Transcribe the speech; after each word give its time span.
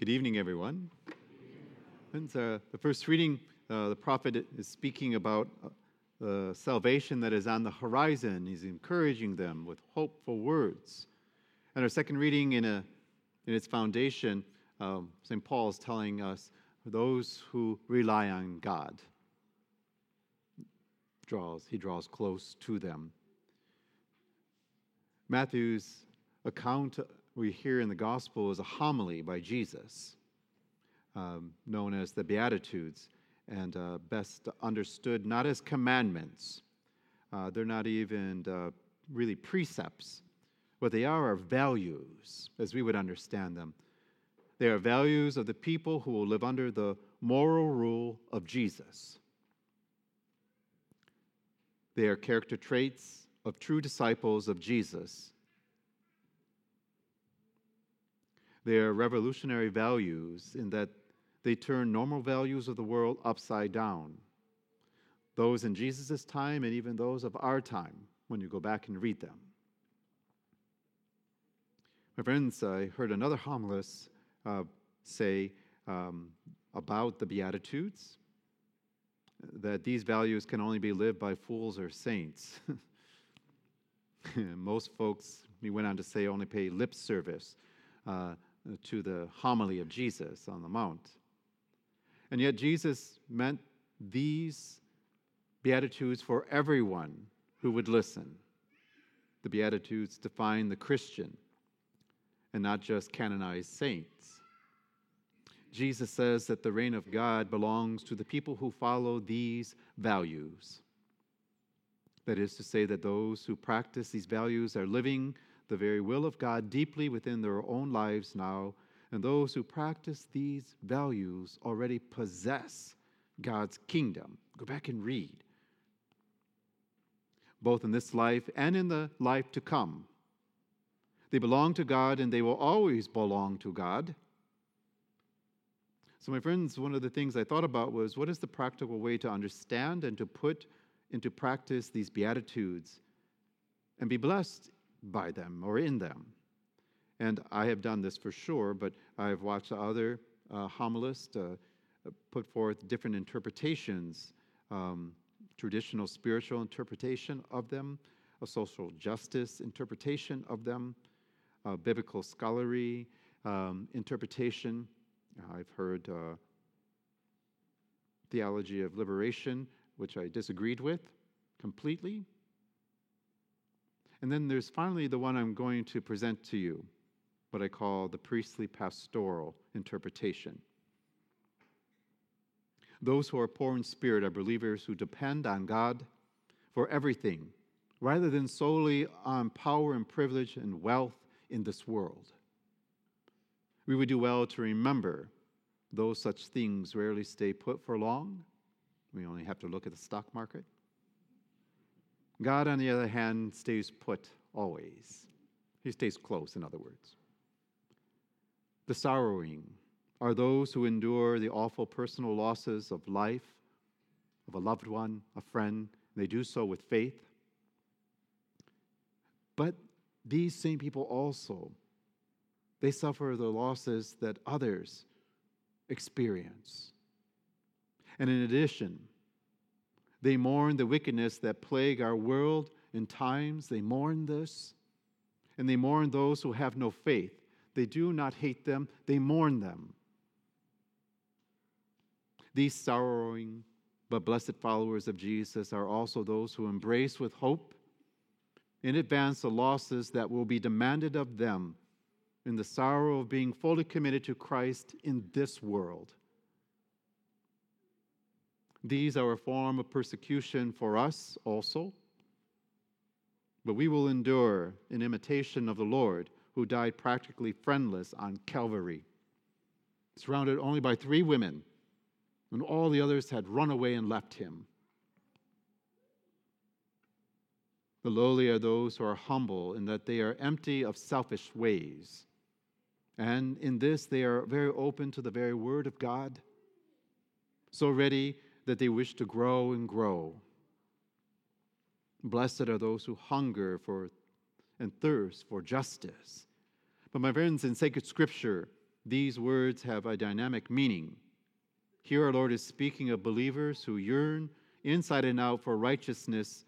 Good 0.00 0.08
evening, 0.08 0.38
everyone. 0.38 0.88
And, 2.14 2.34
uh, 2.34 2.60
the 2.72 2.78
first 2.78 3.06
reading, 3.06 3.38
uh, 3.68 3.90
the 3.90 3.96
prophet 3.96 4.46
is 4.56 4.66
speaking 4.66 5.14
about 5.14 5.46
uh, 5.62 5.68
the 6.18 6.54
salvation 6.54 7.20
that 7.20 7.34
is 7.34 7.46
on 7.46 7.64
the 7.64 7.70
horizon. 7.70 8.46
He's 8.46 8.64
encouraging 8.64 9.36
them 9.36 9.66
with 9.66 9.78
hopeful 9.94 10.38
words. 10.38 11.06
And 11.74 11.82
our 11.82 11.90
second 11.90 12.16
reading, 12.16 12.52
in, 12.54 12.64
a, 12.64 12.82
in 13.46 13.52
its 13.52 13.66
foundation, 13.66 14.42
um, 14.80 15.10
St. 15.22 15.44
Paul 15.44 15.68
is 15.68 15.78
telling 15.78 16.22
us 16.22 16.50
those 16.86 17.42
who 17.50 17.78
rely 17.86 18.30
on 18.30 18.58
God, 18.60 19.02
draws, 21.26 21.66
he 21.70 21.76
draws 21.76 22.08
close 22.08 22.56
to 22.60 22.78
them. 22.78 23.12
Matthew's 25.28 26.06
account 26.46 26.98
we 27.34 27.50
hear 27.50 27.80
in 27.80 27.88
the 27.88 27.94
gospel 27.94 28.50
is 28.50 28.58
a 28.58 28.64
homily 28.64 29.22
by 29.22 29.40
Jesus, 29.40 30.16
um, 31.14 31.52
known 31.66 31.94
as 31.94 32.12
the 32.12 32.24
Beatitudes, 32.24 33.08
and 33.48 33.76
uh, 33.76 33.98
best 34.08 34.48
understood 34.62 35.26
not 35.26 35.46
as 35.46 35.60
commandments. 35.60 36.62
Uh, 37.32 37.50
they're 37.50 37.64
not 37.64 37.86
even 37.86 38.44
uh, 38.48 38.70
really 39.12 39.36
precepts. 39.36 40.22
What 40.80 40.92
they 40.92 41.04
are 41.04 41.30
are 41.30 41.36
values, 41.36 42.50
as 42.58 42.74
we 42.74 42.82
would 42.82 42.96
understand 42.96 43.56
them. 43.56 43.74
They 44.58 44.68
are 44.68 44.78
values 44.78 45.36
of 45.36 45.46
the 45.46 45.54
people 45.54 46.00
who 46.00 46.12
will 46.12 46.26
live 46.26 46.44
under 46.44 46.70
the 46.70 46.96
moral 47.20 47.68
rule 47.68 48.18
of 48.32 48.44
Jesus. 48.44 49.18
They 51.94 52.06
are 52.06 52.16
character 52.16 52.56
traits 52.56 53.26
of 53.44 53.58
true 53.58 53.80
disciples 53.80 54.48
of 54.48 54.58
Jesus 54.58 55.32
They 58.64 58.76
are 58.76 58.92
revolutionary 58.92 59.68
values 59.68 60.54
in 60.54 60.70
that 60.70 60.90
they 61.42 61.54
turn 61.54 61.92
normal 61.92 62.20
values 62.20 62.68
of 62.68 62.76
the 62.76 62.82
world 62.82 63.18
upside 63.24 63.72
down. 63.72 64.14
Those 65.36 65.64
in 65.64 65.74
Jesus' 65.74 66.24
time 66.24 66.64
and 66.64 66.72
even 66.74 66.96
those 66.96 67.24
of 67.24 67.36
our 67.40 67.60
time 67.60 67.96
when 68.28 68.40
you 68.40 68.48
go 68.48 68.60
back 68.60 68.88
and 68.88 69.00
read 69.00 69.20
them. 69.20 69.38
My 72.16 72.22
friends, 72.22 72.62
I 72.62 72.86
heard 72.96 73.12
another 73.12 73.38
homilist 73.38 74.10
uh, 74.44 74.64
say 75.02 75.52
um, 75.86 76.28
about 76.74 77.18
the 77.18 77.24
Beatitudes 77.24 78.18
that 79.54 79.84
these 79.84 80.02
values 80.02 80.44
can 80.44 80.60
only 80.60 80.78
be 80.78 80.92
lived 80.92 81.18
by 81.18 81.34
fools 81.34 81.78
or 81.78 81.88
saints. 81.88 82.60
Most 84.36 84.90
folks, 84.98 85.38
he 85.62 85.70
went 85.70 85.86
on 85.86 85.96
to 85.96 86.02
say, 86.02 86.26
only 86.26 86.44
pay 86.44 86.68
lip 86.68 86.94
service 86.94 87.56
uh, 88.06 88.34
to 88.84 89.02
the 89.02 89.28
homily 89.32 89.80
of 89.80 89.88
Jesus 89.88 90.48
on 90.48 90.62
the 90.62 90.68
Mount. 90.68 91.10
And 92.30 92.40
yet, 92.40 92.56
Jesus 92.56 93.18
meant 93.28 93.60
these 94.00 94.80
Beatitudes 95.62 96.22
for 96.22 96.46
everyone 96.50 97.26
who 97.60 97.70
would 97.72 97.88
listen. 97.88 98.34
The 99.42 99.50
Beatitudes 99.50 100.18
define 100.18 100.68
the 100.68 100.76
Christian 100.76 101.36
and 102.52 102.62
not 102.62 102.80
just 102.80 103.12
canonized 103.12 103.70
saints. 103.70 104.40
Jesus 105.72 106.10
says 106.10 106.46
that 106.46 106.62
the 106.62 106.72
reign 106.72 106.94
of 106.94 107.10
God 107.10 107.50
belongs 107.50 108.02
to 108.04 108.14
the 108.14 108.24
people 108.24 108.56
who 108.56 108.70
follow 108.70 109.20
these 109.20 109.76
values. 109.98 110.80
That 112.26 112.38
is 112.38 112.56
to 112.56 112.62
say, 112.62 112.86
that 112.86 113.02
those 113.02 113.44
who 113.44 113.56
practice 113.56 114.10
these 114.10 114.26
values 114.26 114.76
are 114.76 114.86
living 114.86 115.34
the 115.70 115.76
very 115.76 116.00
will 116.00 116.26
of 116.26 116.36
God 116.36 116.68
deeply 116.68 117.08
within 117.08 117.40
their 117.40 117.64
own 117.66 117.92
lives 117.92 118.34
now, 118.34 118.74
and 119.12 119.22
those 119.22 119.54
who 119.54 119.62
practice 119.62 120.26
these 120.32 120.74
values 120.82 121.58
already 121.64 121.98
possess 121.98 122.96
God's 123.40 123.78
kingdom. 123.86 124.36
Go 124.58 124.66
back 124.66 124.88
and 124.88 125.02
read. 125.02 125.44
Both 127.62 127.84
in 127.84 127.92
this 127.92 128.12
life 128.12 128.50
and 128.56 128.76
in 128.76 128.88
the 128.88 129.10
life 129.20 129.50
to 129.52 129.60
come. 129.60 130.04
They 131.30 131.38
belong 131.38 131.74
to 131.74 131.84
God 131.84 132.18
and 132.18 132.32
they 132.32 132.42
will 132.42 132.56
always 132.56 133.06
belong 133.06 133.58
to 133.58 133.72
God. 133.72 134.14
So, 136.18 136.32
my 136.32 136.40
friends, 136.40 136.78
one 136.78 136.94
of 136.94 137.02
the 137.02 137.10
things 137.10 137.36
I 137.36 137.44
thought 137.44 137.64
about 137.64 137.92
was 137.92 138.16
what 138.16 138.28
is 138.28 138.38
the 138.38 138.46
practical 138.46 138.98
way 138.98 139.16
to 139.18 139.30
understand 139.30 140.04
and 140.04 140.18
to 140.18 140.26
put 140.26 140.66
into 141.12 141.30
practice 141.30 141.88
these 141.88 142.10
Beatitudes 142.10 143.00
and 144.00 144.10
be 144.10 144.16
blessed 144.16 144.70
by 145.02 145.30
them 145.30 145.62
or 145.64 145.78
in 145.78 145.98
them. 145.98 146.26
And 147.18 147.40
I 147.52 147.66
have 147.66 147.80
done 147.80 148.00
this 148.00 148.16
for 148.16 148.32
sure, 148.32 148.74
but 148.74 148.92
I've 149.18 149.42
watched 149.42 149.72
other 149.72 150.20
uh, 150.50 150.68
homilists 150.68 151.36
uh, 151.36 151.56
put 152.30 152.46
forth 152.46 152.88
different 152.88 153.14
interpretations, 153.14 154.32
um, 154.70 155.12
traditional 155.58 156.06
spiritual 156.06 156.62
interpretation 156.62 157.44
of 157.50 157.68
them, 157.68 157.98
a 158.42 158.46
social 158.46 158.90
justice 158.98 159.60
interpretation 159.60 160.44
of 160.48 160.64
them, 160.64 160.94
biblical 161.84 162.22
scholarly 162.22 163.06
um, 163.44 163.86
interpretation. 163.94 164.88
I've 165.54 165.70
heard 165.76 166.08
uh, 166.08 166.36
theology 168.30 168.82
of 168.82 168.96
liberation, 168.96 169.66
which 169.96 170.16
I 170.16 170.28
disagreed 170.28 170.80
with 170.80 171.00
completely. 171.60 172.24
And 174.22 174.30
then 174.30 174.48
there's 174.48 174.68
finally 174.68 175.06
the 175.06 175.18
one 175.18 175.36
I'm 175.36 175.54
going 175.54 175.84
to 175.86 176.00
present 176.00 176.42
to 176.50 176.56
you, 176.56 176.84
what 177.50 177.62
I 177.62 177.68
call 177.68 178.08
the 178.08 178.18
priestly 178.18 178.66
pastoral 178.66 179.54
interpretation. 179.74 180.60
Those 183.02 183.28
who 183.28 183.38
are 183.38 183.48
poor 183.48 183.76
in 183.76 183.82
spirit 183.82 184.24
are 184.24 184.30
believers 184.30 184.84
who 184.84 184.94
depend 184.94 185.46
on 185.46 185.64
God 185.64 186.04
for 186.74 186.88
everything, 186.88 187.48
rather 188.00 188.28
than 188.28 188.46
solely 188.46 189.06
on 189.24 189.50
power 189.50 189.94
and 189.94 190.06
privilege 190.06 190.56
and 190.56 190.82
wealth 190.82 191.16
in 191.48 191.64
this 191.64 191.88
world. 191.88 192.32
We 193.86 193.96
would 193.96 194.08
do 194.08 194.18
well 194.18 194.46
to 194.46 194.62
remember 194.62 195.30
though 195.92 196.14
such 196.14 196.48
things 196.48 196.94
rarely 196.94 197.24
stay 197.24 197.52
put 197.52 197.84
for 197.84 197.98
long. 197.98 198.44
We 199.12 199.26
only 199.26 199.44
have 199.44 199.58
to 199.60 199.66
look 199.66 199.86
at 199.86 199.92
the 199.92 199.98
stock 199.98 200.32
market. 200.34 200.64
God, 202.42 202.66
on 202.68 202.78
the 202.78 202.90
other 202.90 203.06
hand, 203.06 203.54
stays 203.54 203.90
put 203.90 204.30
always. 204.54 205.26
He 205.84 205.92
stays 205.92 206.16
close, 206.16 206.56
in 206.56 206.64
other 206.64 206.78
words. 206.78 207.16
The 208.86 208.94
sorrowing 208.94 209.62
are 210.20 210.34
those 210.34 210.72
who 210.72 210.84
endure 210.84 211.38
the 211.38 211.50
awful 211.50 211.86
personal 211.86 212.34
losses 212.34 212.90
of 212.90 213.06
life, 213.08 213.54
of 214.48 214.54
a 214.54 214.58
loved 214.58 214.86
one, 214.86 215.22
a 215.36 215.40
friend. 215.40 215.88
They 216.16 216.26
do 216.26 216.44
so 216.44 216.64
with 216.64 216.82
faith. 216.82 217.14
But 219.56 219.74
these 220.24 220.54
same 220.54 220.78
people 220.78 221.02
also, 221.02 221.70
they 222.80 222.90
suffer 222.90 223.34
the 223.36 223.44
losses 223.44 224.16
that 224.20 224.38
others 224.46 225.04
experience. 225.88 226.92
And 228.18 228.28
in 228.28 228.42
addition, 228.42 228.98
they 230.22 230.36
mourn 230.36 230.76
the 230.76 230.86
wickedness 230.86 231.38
that 231.38 231.62
plague 231.62 232.00
our 232.00 232.16
world 232.16 232.70
in 232.92 233.06
times. 233.06 233.68
They 233.68 233.80
mourn 233.80 234.26
this. 234.26 234.74
And 235.58 235.68
they 235.68 235.76
mourn 235.76 236.10
those 236.10 236.42
who 236.42 236.52
have 236.52 236.76
no 236.76 236.90
faith. 236.90 237.40
They 237.74 237.86
do 237.86 238.12
not 238.12 238.34
hate 238.34 238.64
them, 238.64 238.88
they 239.06 239.18
mourn 239.18 239.60
them. 239.60 239.94
These 242.54 242.74
sorrowing 242.74 243.64
but 244.08 244.24
blessed 244.24 244.56
followers 244.56 245.06
of 245.06 245.16
Jesus 245.16 245.72
are 245.72 245.86
also 245.86 246.24
those 246.24 246.52
who 246.52 246.66
embrace 246.66 247.20
with 247.20 247.32
hope 247.34 247.74
in 248.82 248.96
advance 248.96 249.42
the 249.42 249.50
losses 249.50 250.10
that 250.10 250.28
will 250.28 250.44
be 250.44 250.58
demanded 250.58 251.14
of 251.14 251.36
them 251.38 251.76
in 252.46 252.56
the 252.56 252.64
sorrow 252.64 253.20
of 253.20 253.28
being 253.28 253.52
fully 253.52 253.84
committed 253.84 254.24
to 254.24 254.34
Christ 254.34 254.96
in 255.04 255.24
this 255.32 255.62
world. 255.62 256.14
These 258.82 259.16
are 259.16 259.32
a 259.32 259.36
form 259.36 259.78
of 259.78 259.90
persecution 259.90 260.72
for 260.72 260.96
us 260.96 261.36
also. 261.44 261.92
But 263.64 263.74
we 263.74 263.88
will 263.88 264.08
endure 264.08 264.74
in 264.88 265.02
imitation 265.02 265.68
of 265.68 265.76
the 265.76 265.84
Lord, 265.84 266.30
who 266.54 266.64
died 266.64 266.96
practically 266.96 267.52
friendless 267.52 268.14
on 268.18 268.38
Calvary, 268.46 269.04
surrounded 270.16 270.58
only 270.58 270.80
by 270.80 270.94
three 270.94 271.22
women, 271.22 271.62
when 272.48 272.62
all 272.62 272.90
the 272.90 273.00
others 273.00 273.30
had 273.30 273.46
run 273.46 273.70
away 273.70 273.94
and 273.94 274.08
left 274.08 274.34
him. 274.34 274.66
The 278.02 278.10
lowly 278.10 278.48
are 278.48 278.58
those 278.58 278.96
who 278.96 279.04
are 279.04 279.14
humble 279.14 279.74
in 279.74 279.84
that 279.84 280.06
they 280.06 280.20
are 280.20 280.36
empty 280.40 280.84
of 280.84 280.96
selfish 280.96 281.50
ways. 281.54 282.26
And 283.18 283.58
in 283.58 283.78
this, 283.78 284.06
they 284.06 284.22
are 284.22 284.46
very 284.46 284.70
open 284.70 285.10
to 285.12 285.20
the 285.20 285.30
very 285.30 285.52
word 285.52 285.86
of 285.86 285.98
God, 285.98 286.40
so 287.70 287.90
ready 287.90 288.36
that 288.70 288.78
they 288.78 288.88
wish 288.88 289.14
to 289.14 289.26
grow 289.26 289.72
and 289.72 289.88
grow. 289.88 290.32
Blessed 292.22 292.68
are 292.68 292.78
those 292.78 293.04
who 293.04 293.16
hunger 293.16 293.78
for 293.78 294.12
and 294.78 294.92
thirst 295.00 295.44
for 295.48 295.60
justice. 295.60 296.46
But 297.12 297.20
my 297.20 297.32
friends, 297.32 297.64
in 297.64 297.74
sacred 297.74 298.06
scripture, 298.06 298.68
these 299.04 299.40
words 299.40 299.82
have 299.82 300.06
a 300.06 300.16
dynamic 300.16 300.70
meaning. 300.70 301.16
Here, 302.02 302.24
our 302.24 302.32
Lord 302.32 302.52
is 302.52 302.64
speaking 302.64 303.10
of 303.10 303.24
believers 303.24 303.82
who 303.82 303.96
yearn 303.96 304.48
inside 304.84 305.24
and 305.24 305.40
out 305.40 305.62
for 305.62 305.76
righteousness 305.76 306.64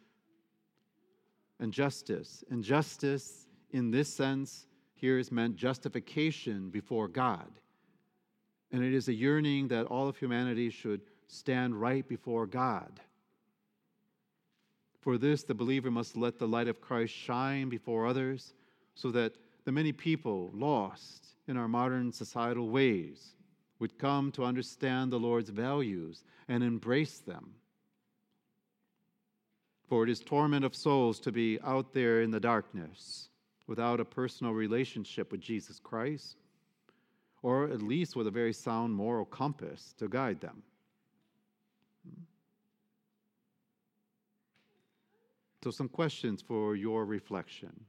and 1.61 1.73
justice. 1.73 2.43
And 2.51 2.65
justice, 2.65 3.47
in 3.71 3.93
this 3.93 4.13
sense, 4.13 4.67
here 4.97 5.21
is 5.21 5.31
meant 5.31 5.55
justification 5.55 6.69
before 6.69 7.07
God. 7.07 7.61
And 8.73 8.83
it 8.83 8.93
is 8.93 9.07
a 9.07 9.15
yearning 9.15 9.69
that 9.69 9.87
all 9.87 10.09
of 10.09 10.17
humanity 10.17 10.69
should 10.69 11.03
stand 11.33 11.81
right 11.81 12.07
before 12.07 12.47
God. 12.47 13.01
For 15.01 15.19
this, 15.19 15.43
the 15.43 15.55
believer 15.55 15.91
must 15.91 16.17
let 16.17 16.39
the 16.39 16.47
light 16.47 16.69
of 16.69 16.81
Christ 16.81 17.15
shine 17.15 17.69
before 17.69 18.07
others 18.07 18.55
so 18.95 19.11
that 19.13 19.35
the 19.65 19.73
many 19.73 19.93
people 19.93 20.51
lost 20.53 21.27
in 21.49 21.57
our 21.57 21.69
modern 21.69 22.13
societal 22.13 22.69
ways 22.69 23.35
would 23.79 23.99
come 23.99 24.31
to 24.33 24.45
understand 24.45 25.11
the 25.11 25.19
Lord's 25.19 25.51
values 25.51 26.23
and 26.49 26.63
embrace 26.63 27.19
them. 27.19 27.55
For 29.89 30.05
it 30.05 30.11
is 30.11 30.21
torment 30.21 30.65
of 30.65 30.77
souls 30.77 31.19
to 31.21 31.33
be 31.33 31.59
out 31.65 31.93
there 31.93 32.23
in 32.23 32.31
the 32.31 32.41
darkness 32.41 33.31
without 33.67 34.01
a 34.01 34.05
personal 34.05 34.53
relationship 34.53 35.33
with 35.33 35.41
Jesus 35.41 35.79
Christ, 35.79 36.37
or 37.43 37.65
at 37.65 37.83
least 37.83 38.17
with 38.17 38.27
a 38.27 38.31
very 38.31 38.53
sound 38.53 38.95
moral 38.95 39.25
compass 39.25 39.95
to 39.99 40.09
guide 40.09 40.41
them. 40.41 40.63
So, 45.63 45.71
some 45.71 45.89
questions 45.89 46.43
for 46.43 46.75
your 46.75 47.05
reflection. 47.05 47.85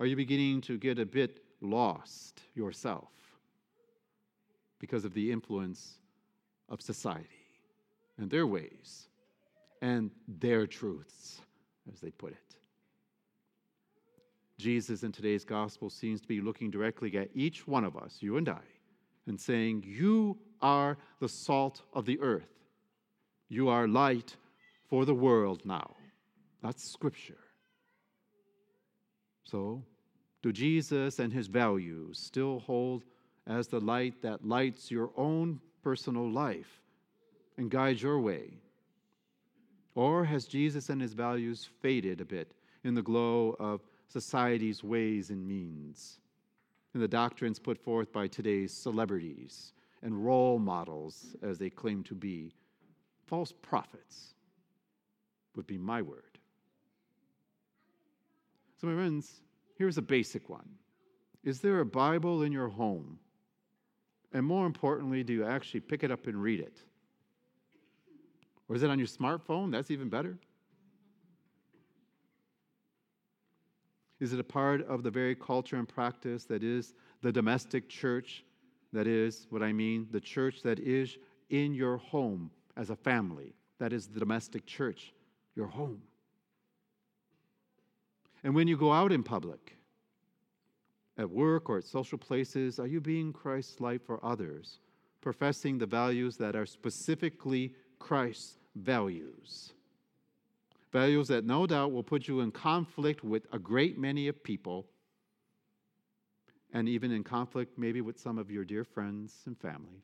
Are 0.00 0.06
you 0.06 0.16
beginning 0.16 0.62
to 0.62 0.78
get 0.78 0.98
a 0.98 1.04
bit 1.04 1.40
lost 1.60 2.40
yourself 2.54 3.10
because 4.78 5.04
of 5.04 5.12
the 5.12 5.30
influence 5.30 5.98
of 6.70 6.80
society 6.80 7.28
and 8.16 8.30
their 8.30 8.46
ways 8.46 9.08
and 9.82 10.10
their 10.26 10.66
truths, 10.66 11.40
as 11.92 12.00
they 12.00 12.10
put 12.10 12.32
it? 12.32 12.56
Jesus 14.58 15.02
in 15.02 15.12
today's 15.12 15.44
gospel 15.44 15.90
seems 15.90 16.22
to 16.22 16.28
be 16.28 16.40
looking 16.40 16.70
directly 16.70 17.14
at 17.18 17.28
each 17.34 17.66
one 17.66 17.84
of 17.84 17.98
us, 17.98 18.16
you 18.20 18.38
and 18.38 18.48
I, 18.48 18.62
and 19.26 19.38
saying, 19.38 19.84
You 19.86 20.38
are 20.62 20.96
the 21.20 21.28
salt 21.28 21.82
of 21.92 22.06
the 22.06 22.18
earth. 22.20 22.48
You 23.50 23.68
are 23.68 23.86
light 23.86 24.36
for 24.88 25.04
the 25.04 25.14
world 25.14 25.64
now. 25.64 25.96
That's 26.62 26.88
scripture. 26.88 27.38
So, 29.44 29.82
do 30.42 30.52
Jesus 30.52 31.18
and 31.18 31.32
his 31.32 31.46
values 31.46 32.18
still 32.18 32.60
hold 32.60 33.04
as 33.46 33.68
the 33.68 33.80
light 33.80 34.22
that 34.22 34.46
lights 34.46 34.90
your 34.90 35.10
own 35.16 35.60
personal 35.82 36.28
life 36.28 36.80
and 37.56 37.70
guides 37.70 38.02
your 38.02 38.20
way? 38.20 38.58
Or 39.94 40.24
has 40.24 40.46
Jesus 40.46 40.88
and 40.90 41.00
his 41.00 41.14
values 41.14 41.68
faded 41.80 42.20
a 42.20 42.24
bit 42.24 42.52
in 42.84 42.94
the 42.94 43.02
glow 43.02 43.56
of 43.58 43.80
society's 44.08 44.84
ways 44.84 45.30
and 45.30 45.46
means, 45.46 46.18
in 46.94 47.00
the 47.00 47.08
doctrines 47.08 47.58
put 47.58 47.78
forth 47.78 48.12
by 48.12 48.26
today's 48.26 48.72
celebrities 48.72 49.72
and 50.02 50.24
role 50.24 50.58
models, 50.58 51.34
as 51.42 51.58
they 51.58 51.70
claim 51.70 52.02
to 52.04 52.14
be, 52.14 52.52
false 53.26 53.52
prophets? 53.62 54.34
Would 55.56 55.66
be 55.66 55.78
my 55.78 56.02
word. 56.02 56.38
So, 58.80 58.86
my 58.86 58.94
friends, 58.94 59.40
here's 59.76 59.98
a 59.98 60.02
basic 60.02 60.48
one 60.48 60.68
Is 61.42 61.60
there 61.60 61.80
a 61.80 61.86
Bible 61.86 62.42
in 62.42 62.52
your 62.52 62.68
home? 62.68 63.18
And 64.32 64.44
more 64.44 64.66
importantly, 64.66 65.22
do 65.22 65.32
you 65.32 65.44
actually 65.44 65.80
pick 65.80 66.04
it 66.04 66.10
up 66.10 66.26
and 66.26 66.40
read 66.40 66.60
it? 66.60 66.82
Or 68.68 68.76
is 68.76 68.82
it 68.82 68.90
on 68.90 68.98
your 68.98 69.08
smartphone? 69.08 69.70
That's 69.70 69.90
even 69.90 70.08
better. 70.08 70.36
Is 74.18 74.32
it 74.32 74.40
a 74.40 74.44
part 74.44 74.86
of 74.88 75.02
the 75.02 75.10
very 75.10 75.34
culture 75.34 75.76
and 75.76 75.88
practice 75.88 76.44
that 76.44 76.62
is 76.62 76.94
the 77.22 77.30
domestic 77.30 77.88
church? 77.88 78.44
That 78.92 79.06
is 79.06 79.46
what 79.50 79.62
I 79.62 79.72
mean, 79.72 80.08
the 80.10 80.20
church 80.20 80.62
that 80.62 80.78
is 80.80 81.16
in 81.50 81.74
your 81.74 81.98
home 81.98 82.50
as 82.76 82.90
a 82.90 82.96
family. 82.96 83.54
That 83.78 83.92
is 83.92 84.06
the 84.06 84.18
domestic 84.18 84.66
church 84.66 85.12
your 85.56 85.66
home. 85.66 86.02
And 88.44 88.54
when 88.54 88.68
you 88.68 88.76
go 88.76 88.92
out 88.92 89.10
in 89.10 89.22
public, 89.22 89.76
at 91.18 91.28
work 91.28 91.70
or 91.70 91.78
at 91.78 91.84
social 91.84 92.18
places, 92.18 92.78
are 92.78 92.86
you 92.86 93.00
being 93.00 93.32
Christ's 93.32 93.80
light 93.80 94.02
for 94.02 94.24
others, 94.24 94.78
professing 95.20 95.78
the 95.78 95.86
values 95.86 96.36
that 96.36 96.54
are 96.54 96.66
specifically 96.66 97.74
Christ's 97.98 98.58
values? 98.76 99.72
Values 100.92 101.28
that 101.28 101.44
no 101.44 101.66
doubt 101.66 101.92
will 101.92 102.02
put 102.02 102.28
you 102.28 102.40
in 102.40 102.50
conflict 102.50 103.24
with 103.24 103.46
a 103.52 103.58
great 103.58 103.98
many 103.98 104.28
of 104.28 104.42
people, 104.42 104.86
and 106.72 106.88
even 106.88 107.10
in 107.10 107.24
conflict 107.24 107.78
maybe 107.78 108.00
with 108.00 108.18
some 108.18 108.38
of 108.38 108.50
your 108.50 108.64
dear 108.64 108.84
friends 108.84 109.42
and 109.46 109.58
family. 109.58 110.02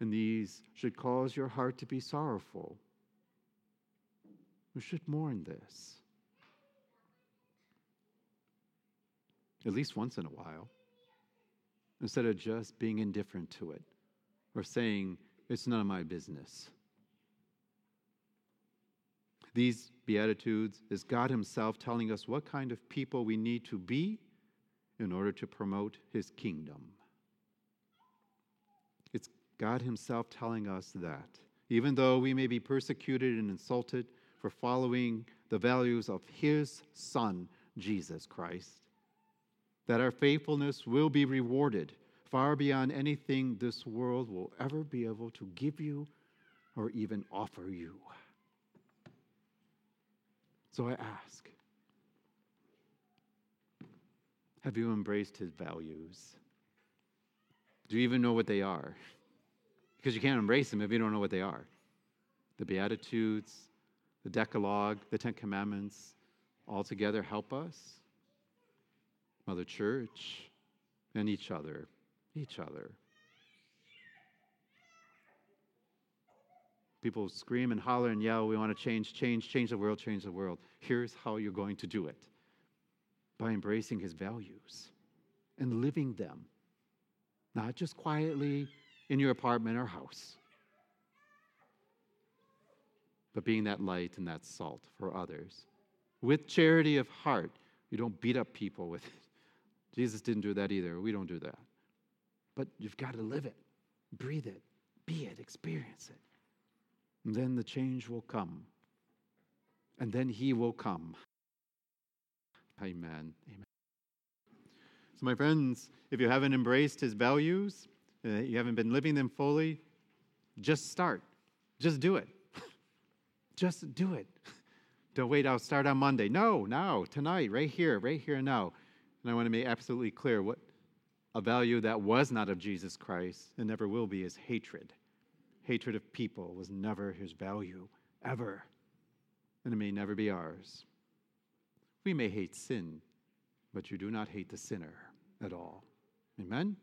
And 0.00 0.12
these 0.12 0.62
should 0.74 0.96
cause 0.96 1.36
your 1.36 1.48
heart 1.48 1.78
to 1.78 1.86
be 1.86 2.00
sorrowful. 2.00 2.76
We 4.74 4.80
should 4.80 5.06
mourn 5.06 5.44
this. 5.44 5.94
At 9.66 9.72
least 9.72 9.96
once 9.96 10.16
in 10.16 10.24
a 10.24 10.30
while, 10.30 10.68
instead 12.00 12.24
of 12.24 12.36
just 12.36 12.78
being 12.78 12.98
indifferent 12.98 13.50
to 13.52 13.72
it 13.72 13.82
or 14.54 14.62
saying, 14.62 15.18
it's 15.50 15.66
none 15.66 15.80
of 15.80 15.86
my 15.86 16.02
business. 16.02 16.70
These 19.52 19.90
Beatitudes 20.06 20.82
is 20.90 21.02
God 21.02 21.28
Himself 21.28 21.78
telling 21.78 22.10
us 22.10 22.26
what 22.26 22.50
kind 22.50 22.72
of 22.72 22.88
people 22.88 23.24
we 23.24 23.36
need 23.36 23.64
to 23.66 23.78
be 23.78 24.18
in 24.98 25.12
order 25.12 25.32
to 25.32 25.46
promote 25.46 25.98
His 26.12 26.30
kingdom. 26.30 26.92
God 29.60 29.82
Himself 29.82 30.30
telling 30.30 30.66
us 30.66 30.90
that. 30.94 31.28
Even 31.68 31.94
though 31.94 32.18
we 32.18 32.32
may 32.32 32.46
be 32.46 32.58
persecuted 32.58 33.38
and 33.38 33.50
insulted 33.50 34.06
for 34.40 34.48
following 34.48 35.26
the 35.50 35.58
values 35.58 36.08
of 36.08 36.22
His 36.32 36.82
Son, 36.94 37.46
Jesus 37.76 38.24
Christ, 38.24 38.80
that 39.86 40.00
our 40.00 40.10
faithfulness 40.10 40.86
will 40.86 41.10
be 41.10 41.26
rewarded 41.26 41.92
far 42.30 42.56
beyond 42.56 42.90
anything 42.90 43.56
this 43.56 43.86
world 43.86 44.30
will 44.30 44.50
ever 44.58 44.82
be 44.82 45.04
able 45.04 45.30
to 45.32 45.46
give 45.54 45.78
you 45.78 46.08
or 46.74 46.88
even 46.90 47.22
offer 47.30 47.68
you. 47.68 47.96
So 50.72 50.88
I 50.88 50.92
ask 50.92 51.50
Have 54.62 54.78
you 54.78 54.90
embraced 54.92 55.36
His 55.36 55.52
values? 55.52 56.36
Do 57.88 57.96
you 57.96 58.02
even 58.04 58.22
know 58.22 58.32
what 58.32 58.46
they 58.46 58.62
are? 58.62 58.94
Because 60.00 60.14
you 60.14 60.20
can't 60.20 60.38
embrace 60.38 60.70
them 60.70 60.80
if 60.80 60.90
you 60.90 60.98
don't 60.98 61.12
know 61.12 61.20
what 61.20 61.30
they 61.30 61.42
are. 61.42 61.66
The 62.58 62.64
Beatitudes, 62.64 63.54
the 64.24 64.30
Decalogue, 64.30 64.98
the 65.10 65.18
Ten 65.18 65.34
Commandments, 65.34 66.14
all 66.66 66.82
together 66.82 67.22
help 67.22 67.52
us. 67.52 67.76
Mother 69.46 69.64
Church, 69.64 70.50
and 71.14 71.28
each 71.28 71.50
other. 71.50 71.88
Each 72.34 72.58
other. 72.58 72.92
People 77.02 77.28
scream 77.28 77.72
and 77.72 77.80
holler 77.80 78.10
and 78.10 78.22
yell, 78.22 78.46
we 78.46 78.56
want 78.56 78.76
to 78.76 78.82
change, 78.82 79.14
change, 79.14 79.48
change 79.48 79.70
the 79.70 79.78
world, 79.78 79.98
change 79.98 80.24
the 80.24 80.32
world. 80.32 80.58
Here's 80.78 81.14
how 81.24 81.36
you're 81.36 81.52
going 81.52 81.76
to 81.76 81.86
do 81.86 82.06
it 82.06 82.26
by 83.38 83.50
embracing 83.50 83.98
his 83.98 84.12
values 84.12 84.90
and 85.58 85.80
living 85.80 86.14
them. 86.14 86.44
Not 87.54 87.74
just 87.74 87.96
quietly 87.96 88.68
in 89.10 89.18
your 89.18 89.32
apartment 89.32 89.76
or 89.76 89.84
house. 89.84 90.36
But 93.34 93.44
being 93.44 93.64
that 93.64 93.80
light 93.80 94.16
and 94.16 94.26
that 94.26 94.46
salt 94.46 94.82
for 94.98 95.14
others. 95.14 95.66
With 96.22 96.46
charity 96.46 96.96
of 96.96 97.08
heart, 97.08 97.50
you 97.90 97.98
don't 97.98 98.18
beat 98.20 98.36
up 98.36 98.52
people 98.52 98.88
with 98.88 99.04
it. 99.04 99.12
Jesus 99.94 100.20
didn't 100.20 100.42
do 100.42 100.54
that 100.54 100.72
either. 100.72 101.00
We 101.00 101.12
don't 101.12 101.26
do 101.26 101.40
that. 101.40 101.58
But 102.54 102.68
you've 102.78 102.96
got 102.96 103.14
to 103.14 103.22
live 103.22 103.46
it, 103.46 103.56
breathe 104.12 104.46
it, 104.46 104.62
be 105.06 105.26
it, 105.26 105.38
experience 105.38 106.08
it. 106.08 106.18
And 107.24 107.34
then 107.34 107.56
the 107.56 107.64
change 107.64 108.08
will 108.08 108.22
come. 108.22 108.62
And 109.98 110.10
then 110.12 110.28
He 110.28 110.52
will 110.52 110.72
come. 110.72 111.14
Amen. 112.80 113.34
Amen. 113.48 113.66
So, 115.18 115.26
my 115.26 115.34
friends, 115.34 115.90
if 116.10 116.20
you 116.20 116.28
haven't 116.28 116.54
embraced 116.54 117.00
His 117.00 117.12
values, 117.12 117.88
Uh, 118.24 118.40
you 118.40 118.56
haven't 118.56 118.74
been 118.74 118.92
living 118.92 119.14
them 119.14 119.28
fully, 119.28 119.80
just 120.60 120.90
start. 120.90 121.22
Just 121.78 122.00
do 122.00 122.16
it. 122.16 122.28
just 123.56 123.94
do 123.94 124.14
it. 124.14 124.26
Don't 125.14 125.28
wait, 125.28 125.46
I'll 125.46 125.58
start 125.58 125.86
on 125.86 125.96
Monday. 125.96 126.28
No, 126.28 126.66
now, 126.66 127.04
tonight, 127.10 127.50
right 127.50 127.70
here, 127.70 127.98
right 127.98 128.20
here 128.20 128.40
now. 128.42 128.72
And 129.22 129.30
I 129.30 129.34
want 129.34 129.46
to 129.46 129.50
make 129.50 129.66
absolutely 129.66 130.10
clear 130.10 130.42
what 130.42 130.58
a 131.34 131.40
value 131.40 131.80
that 131.80 132.00
was 132.00 132.30
not 132.30 132.48
of 132.48 132.58
Jesus 132.58 132.96
Christ 132.96 133.52
and 133.58 133.68
never 133.68 133.88
will 133.88 134.06
be 134.06 134.22
is 134.22 134.36
hatred. 134.36 134.92
Hatred 135.62 135.94
of 135.94 136.12
people 136.12 136.54
was 136.54 136.70
never 136.70 137.12
his 137.12 137.32
value, 137.32 137.88
ever. 138.24 138.64
And 139.64 139.72
it 139.72 139.76
may 139.76 139.90
never 139.90 140.14
be 140.14 140.30
ours. 140.30 140.84
We 142.04 142.14
may 142.14 142.28
hate 142.28 142.54
sin, 142.54 143.00
but 143.74 143.90
you 143.90 143.98
do 143.98 144.10
not 144.10 144.28
hate 144.28 144.48
the 144.48 144.56
sinner 144.56 144.94
at 145.44 145.52
all. 145.52 145.84
Amen? 146.40 146.76